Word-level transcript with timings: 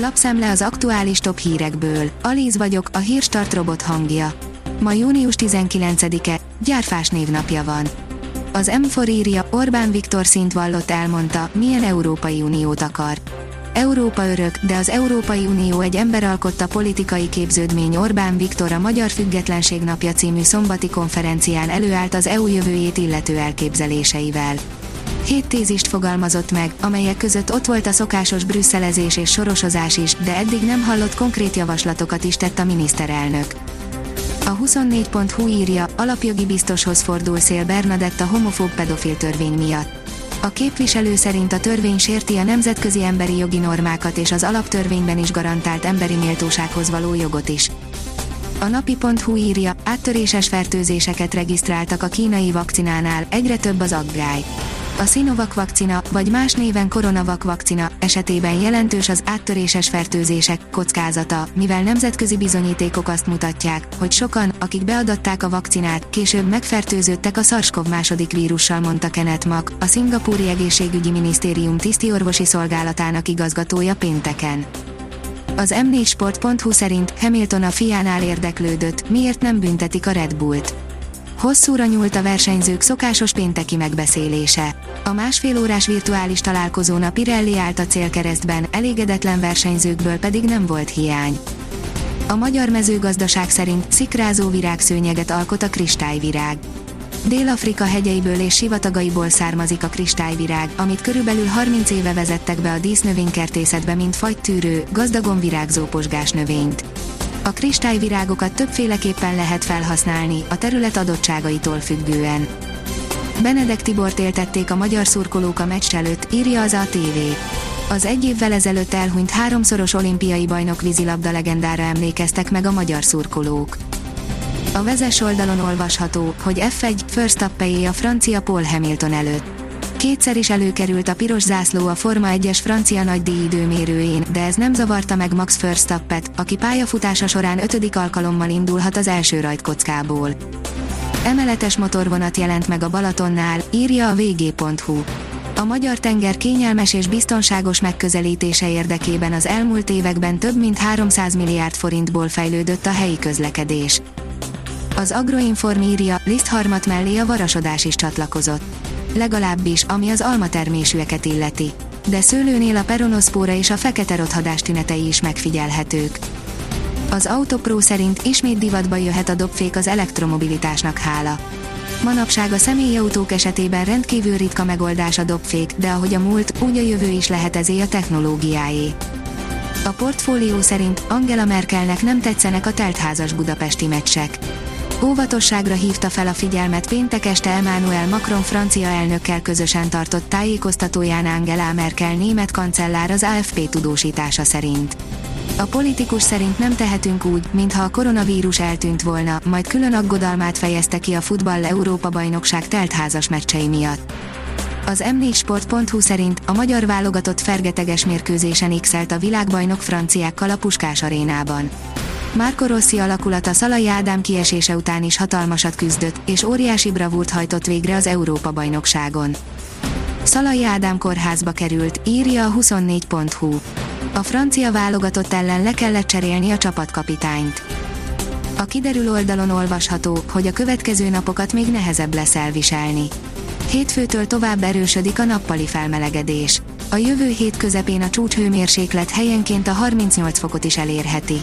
Lapszemle 0.00 0.50
az 0.50 0.62
aktuális 0.62 1.18
top 1.18 1.38
hírekből. 1.38 2.10
Alíz 2.22 2.56
vagyok, 2.56 2.88
a 2.92 2.98
hírstart 2.98 3.54
robot 3.54 3.82
hangja. 3.82 4.32
Ma 4.80 4.92
június 4.92 5.34
19-e, 5.38 6.40
gyárfás 6.64 7.08
névnapja 7.08 7.64
van. 7.64 7.86
Az 8.52 8.70
M4 8.82 9.08
írja, 9.08 9.46
Orbán 9.50 9.90
Viktor 9.90 10.26
szint 10.26 10.52
vallott 10.52 10.90
elmondta, 10.90 11.50
milyen 11.52 11.82
Európai 11.82 12.42
Uniót 12.42 12.80
akar. 12.80 13.18
Európa 13.72 14.28
örök, 14.28 14.58
de 14.58 14.76
az 14.76 14.88
Európai 14.88 15.46
Unió 15.46 15.80
egy 15.80 15.96
emberalkotta 15.96 16.66
politikai 16.66 17.28
képződmény 17.28 17.96
Orbán 17.96 18.36
Viktor 18.36 18.72
a 18.72 18.78
Magyar 18.78 19.10
Függetlenség 19.10 19.82
Napja 19.82 20.12
című 20.12 20.42
szombati 20.42 20.88
konferencián 20.90 21.68
előállt 21.68 22.14
az 22.14 22.26
EU 22.26 22.46
jövőjét 22.46 22.96
illető 22.96 23.36
elképzeléseivel. 23.36 24.54
Hét 25.28 25.46
tézist 25.46 25.86
fogalmazott 25.86 26.50
meg, 26.50 26.72
amelyek 26.80 27.16
között 27.16 27.52
ott 27.52 27.64
volt 27.64 27.86
a 27.86 27.92
szokásos 27.92 28.44
brüsszelezés 28.44 29.16
és 29.16 29.30
sorosozás 29.30 29.96
is, 29.96 30.14
de 30.14 30.36
eddig 30.36 30.62
nem 30.62 30.82
hallott 30.82 31.14
konkrét 31.14 31.56
javaslatokat 31.56 32.24
is 32.24 32.36
tett 32.36 32.58
a 32.58 32.64
miniszterelnök. 32.64 33.46
A 34.44 34.56
24.hu 34.56 35.48
írja, 35.48 35.86
alapjogi 35.96 36.46
biztoshoz 36.46 37.02
fordul 37.02 37.38
Szél 37.38 37.64
Bernadett 37.64 38.20
a 38.20 38.26
homofób 38.26 38.74
pedofil 38.74 39.16
törvény 39.16 39.52
miatt. 39.52 39.88
A 40.42 40.48
képviselő 40.48 41.16
szerint 41.16 41.52
a 41.52 41.60
törvény 41.60 41.98
sérti 41.98 42.36
a 42.36 42.42
nemzetközi 42.42 43.04
emberi 43.04 43.36
jogi 43.36 43.58
normákat 43.58 44.16
és 44.16 44.32
az 44.32 44.42
alaptörvényben 44.42 45.18
is 45.18 45.30
garantált 45.30 45.84
emberi 45.84 46.14
méltósághoz 46.14 46.90
való 46.90 47.14
jogot 47.14 47.48
is. 47.48 47.70
A 48.60 48.66
napi.hu 48.66 49.36
írja, 49.36 49.74
áttöréses 49.84 50.48
fertőzéseket 50.48 51.34
regisztráltak 51.34 52.02
a 52.02 52.08
kínai 52.08 52.50
vakcinánál, 52.50 53.26
egyre 53.30 53.56
több 53.56 53.80
az 53.80 53.92
aggály 53.92 54.44
a 54.98 55.06
Sinovac 55.06 55.54
vakcina, 55.54 56.02
vagy 56.12 56.30
más 56.30 56.52
néven 56.52 56.88
Coronavac 56.88 57.44
vakcina 57.44 57.90
esetében 57.98 58.60
jelentős 58.60 59.08
az 59.08 59.22
áttöréses 59.24 59.88
fertőzések 59.88 60.60
kockázata, 60.70 61.46
mivel 61.54 61.82
nemzetközi 61.82 62.36
bizonyítékok 62.36 63.08
azt 63.08 63.26
mutatják, 63.26 63.86
hogy 63.98 64.12
sokan, 64.12 64.52
akik 64.58 64.84
beadatták 64.84 65.42
a 65.42 65.48
vakcinát, 65.48 66.10
később 66.10 66.48
megfertőződtek 66.48 67.36
a 67.36 67.42
SARS-CoV 67.42 67.88
második 67.88 68.32
vírussal, 68.32 68.80
mondta 68.80 69.10
Kenneth 69.10 69.46
Mack, 69.46 69.72
a 69.80 69.84
Szingapúri 69.84 70.48
Egészségügyi 70.48 71.10
Minisztérium 71.10 71.76
tisztiorvosi 71.76 72.44
szolgálatának 72.44 73.28
igazgatója 73.28 73.94
pénteken. 73.94 74.66
Az 75.56 75.74
m4sport.hu 75.76 76.70
szerint 76.70 77.12
Hamilton 77.18 77.62
a 77.62 77.70
fiánál 77.70 78.22
érdeklődött, 78.22 79.10
miért 79.10 79.42
nem 79.42 79.60
büntetik 79.60 80.06
a 80.06 80.10
Red 80.10 80.36
Bullt. 80.36 80.74
Hosszúra 81.38 81.86
nyúlt 81.86 82.16
a 82.16 82.22
versenyzők 82.22 82.80
szokásos 82.80 83.32
pénteki 83.32 83.76
megbeszélése. 83.76 84.74
A 85.04 85.12
másfél 85.12 85.58
órás 85.58 85.86
virtuális 85.86 86.40
találkozón 86.40 87.02
a 87.02 87.10
Pirelli 87.10 87.58
állt 87.58 87.78
a 87.78 87.86
célkeresztben, 87.86 88.66
elégedetlen 88.70 89.40
versenyzőkből 89.40 90.18
pedig 90.18 90.44
nem 90.44 90.66
volt 90.66 90.90
hiány. 90.90 91.38
A 92.28 92.34
magyar 92.34 92.68
mezőgazdaság 92.68 93.50
szerint 93.50 93.92
szikrázó 93.92 94.48
virágszőnyeget 94.48 95.30
alkot 95.30 95.62
a 95.62 95.70
kristályvirág. 95.70 96.58
Dél-Afrika 97.26 97.84
hegyeiből 97.84 98.40
és 98.40 98.54
sivatagaiból 98.54 99.28
származik 99.28 99.82
a 99.82 99.88
kristályvirág, 99.88 100.70
amit 100.76 101.00
körülbelül 101.00 101.46
30 101.46 101.90
éve 101.90 102.12
vezettek 102.12 102.60
be 102.60 102.72
a 102.72 102.78
dísznövénykertészetbe, 102.78 103.94
mint 103.94 104.16
fagytűrő, 104.16 104.82
gazdagon 104.92 105.40
virágzó 105.40 105.84
posgás 105.84 106.30
növényt. 106.30 106.84
A 107.48 107.52
kristályvirágokat 107.52 108.52
többféleképpen 108.52 109.34
lehet 109.34 109.64
felhasználni, 109.64 110.42
a 110.48 110.58
terület 110.58 110.96
adottságaitól 110.96 111.80
függően. 111.80 112.46
Benedek 113.42 113.82
Tibort 113.82 114.18
éltették 114.18 114.70
a 114.70 114.76
magyar 114.76 115.06
szurkolók 115.06 115.58
a 115.58 115.66
meccs 115.66 115.94
előtt, 115.94 116.32
írja 116.32 116.62
az 116.62 116.74
ATV. 116.74 117.18
Az 117.90 118.04
egy 118.04 118.24
évvel 118.24 118.52
ezelőtt 118.52 118.94
elhunyt 118.94 119.30
háromszoros 119.30 119.94
olimpiai 119.94 120.46
bajnok 120.46 120.82
vízilabda 120.82 121.30
legendára 121.30 121.82
emlékeztek 121.82 122.50
meg 122.50 122.66
a 122.66 122.72
magyar 122.72 123.04
szurkolók. 123.04 123.76
A 124.72 124.82
vezes 124.82 125.20
oldalon 125.20 125.60
olvasható, 125.60 126.34
hogy 126.42 126.62
F1 126.80 127.00
First 127.06 127.42
a 127.42 127.92
francia 127.92 128.42
Paul 128.42 128.62
Hamilton 128.62 129.12
előtt. 129.12 129.57
Kétszer 129.98 130.36
is 130.36 130.50
előkerült 130.50 131.08
a 131.08 131.14
piros 131.14 131.42
zászló 131.42 131.86
a 131.86 131.94
Forma 131.94 132.28
1-es 132.30 132.58
francia 132.62 133.02
nagydíj 133.02 133.44
időmérőjén, 133.44 134.24
de 134.32 134.42
ez 134.42 134.54
nem 134.54 134.74
zavarta 134.74 135.16
meg 135.16 135.34
Max 135.34 135.60
Verstappet, 135.60 136.30
aki 136.36 136.56
pályafutása 136.56 137.26
során 137.26 137.62
ötödik 137.62 137.96
alkalommal 137.96 138.48
indulhat 138.50 138.96
az 138.96 139.08
első 139.08 139.40
rajtkockából. 139.40 140.30
Emeletes 141.24 141.76
motorvonat 141.76 142.36
jelent 142.36 142.68
meg 142.68 142.82
a 142.82 142.90
Balatonnál, 142.90 143.60
írja 143.70 144.08
a 144.08 144.14
vg.hu. 144.14 145.02
A 145.56 145.64
magyar 145.64 145.98
tenger 145.98 146.36
kényelmes 146.36 146.94
és 146.94 147.06
biztonságos 147.06 147.80
megközelítése 147.80 148.70
érdekében 148.70 149.32
az 149.32 149.46
elmúlt 149.46 149.90
években 149.90 150.38
több 150.38 150.56
mint 150.56 150.78
300 150.78 151.34
milliárd 151.34 151.74
forintból 151.74 152.28
fejlődött 152.28 152.86
a 152.86 152.92
helyi 152.92 153.18
közlekedés. 153.18 154.02
Az 154.96 155.12
Agroinform 155.12 155.82
írja, 155.82 156.20
lisztharmat 156.24 156.86
mellé 156.86 157.16
a 157.16 157.26
varasodás 157.26 157.84
is 157.84 157.94
csatlakozott 157.94 158.87
legalábbis 159.18 159.82
ami 159.82 160.10
az 160.10 160.20
almatermésűeket 160.20 161.24
illeti. 161.24 161.70
De 162.08 162.20
szőlőnél 162.20 162.76
a 162.76 162.82
peronoszpóra 162.82 163.52
és 163.52 163.70
a 163.70 163.76
fekete 163.76 164.16
rothadás 164.16 164.62
tünetei 164.62 165.06
is 165.06 165.20
megfigyelhetők. 165.20 166.18
Az 167.10 167.26
Autopro 167.26 167.80
szerint 167.80 168.22
ismét 168.22 168.58
divatba 168.58 168.96
jöhet 168.96 169.28
a 169.28 169.34
dobfék 169.34 169.76
az 169.76 169.86
elektromobilitásnak 169.86 170.98
hála. 170.98 171.38
Manapság 172.04 172.52
a 172.52 172.58
személyautók 172.58 173.32
esetében 173.32 173.84
rendkívül 173.84 174.36
ritka 174.36 174.64
megoldás 174.64 175.18
a 175.18 175.24
dobfék, 175.24 175.72
de 175.76 175.90
ahogy 175.90 176.14
a 176.14 176.18
múlt, 176.18 176.52
úgy 176.60 176.78
a 176.78 176.80
jövő 176.80 177.08
is 177.08 177.28
lehet 177.28 177.56
ezé 177.56 177.80
a 177.80 177.88
technológiáé. 177.88 178.92
A 179.84 179.90
portfólió 179.90 180.60
szerint 180.60 181.02
Angela 181.08 181.44
Merkelnek 181.44 182.02
nem 182.02 182.20
tetszenek 182.20 182.66
a 182.66 182.72
teltházas 182.72 183.32
budapesti 183.32 183.86
meccsek 183.86 184.38
Óvatosságra 185.02 185.74
hívta 185.74 186.10
fel 186.10 186.26
a 186.26 186.32
figyelmet 186.32 186.88
péntek 186.88 187.26
este 187.26 187.50
Emmanuel 187.50 188.08
Macron 188.08 188.42
francia 188.42 188.86
elnökkel 188.86 189.42
közösen 189.42 189.88
tartott 189.88 190.28
tájékoztatóján 190.28 191.26
Angela 191.26 191.72
Merkel 191.72 192.14
német 192.14 192.50
kancellár 192.50 193.10
az 193.10 193.22
AFP 193.22 193.68
tudósítása 193.68 194.44
szerint. 194.44 194.96
A 195.58 195.62
politikus 195.62 196.22
szerint 196.22 196.58
nem 196.58 196.76
tehetünk 196.76 197.24
úgy, 197.24 197.44
mintha 197.50 197.82
a 197.82 197.88
koronavírus 197.88 198.60
eltűnt 198.60 199.02
volna, 199.02 199.40
majd 199.44 199.66
külön 199.66 199.94
aggodalmát 199.94 200.58
fejezte 200.58 200.98
ki 200.98 201.12
a 201.12 201.20
futball 201.20 201.64
Európa 201.64 202.08
bajnokság 202.08 202.68
teltházas 202.68 203.28
meccsei 203.28 203.68
miatt. 203.68 204.12
Az 204.86 205.04
m4sport.hu 205.06 206.00
szerint 206.00 206.40
a 206.46 206.52
magyar 206.52 206.86
válogatott 206.86 207.40
fergeteges 207.40 208.06
mérkőzésen 208.06 208.80
x 208.80 208.92
a 209.08 209.18
világbajnok 209.18 209.82
franciákkal 209.82 210.50
a 210.50 210.56
Puskás 210.56 211.02
arénában. 211.02 211.70
Marco 212.32 212.66
Rossi 212.66 212.98
alakulata 212.98 213.52
Szalai 213.52 213.88
Ádám 213.88 214.20
kiesése 214.20 214.76
után 214.76 215.02
is 215.02 215.16
hatalmasat 215.16 215.74
küzdött, 215.74 216.20
és 216.26 216.42
óriási 216.42 216.90
bravúrt 216.90 217.30
hajtott 217.30 217.66
végre 217.66 217.94
az 217.96 218.06
Európa-bajnokságon. 218.06 219.36
Szalai 220.22 220.64
Ádám 220.64 220.98
kórházba 220.98 221.52
került, 221.52 222.00
írja 222.06 222.46
a 222.46 222.52
24.hu. 222.58 223.60
A 224.14 224.22
francia 224.22 224.72
válogatott 224.72 225.32
ellen 225.32 225.62
le 225.62 225.72
kellett 225.72 226.06
cserélni 226.06 226.50
a 226.50 226.58
csapatkapitányt. 226.58 227.62
A 228.58 228.64
kiderül 228.64 229.10
oldalon 229.10 229.50
olvasható, 229.50 230.18
hogy 230.30 230.46
a 230.46 230.52
következő 230.52 231.08
napokat 231.08 231.52
még 231.52 231.66
nehezebb 231.70 232.14
lesz 232.14 232.36
elviselni. 232.36 233.08
Hétfőtől 233.70 234.26
tovább 234.26 234.62
erősödik 234.62 235.18
a 235.18 235.24
nappali 235.24 235.66
felmelegedés. 235.66 236.62
A 236.90 236.96
jövő 236.96 237.28
hét 237.28 237.56
közepén 237.56 238.02
a 238.02 238.10
csúcshőmérséklet 238.10 239.10
helyenként 239.10 239.68
a 239.68 239.72
38 239.72 240.38
fokot 240.38 240.64
is 240.64 240.76
elérheti. 240.76 241.42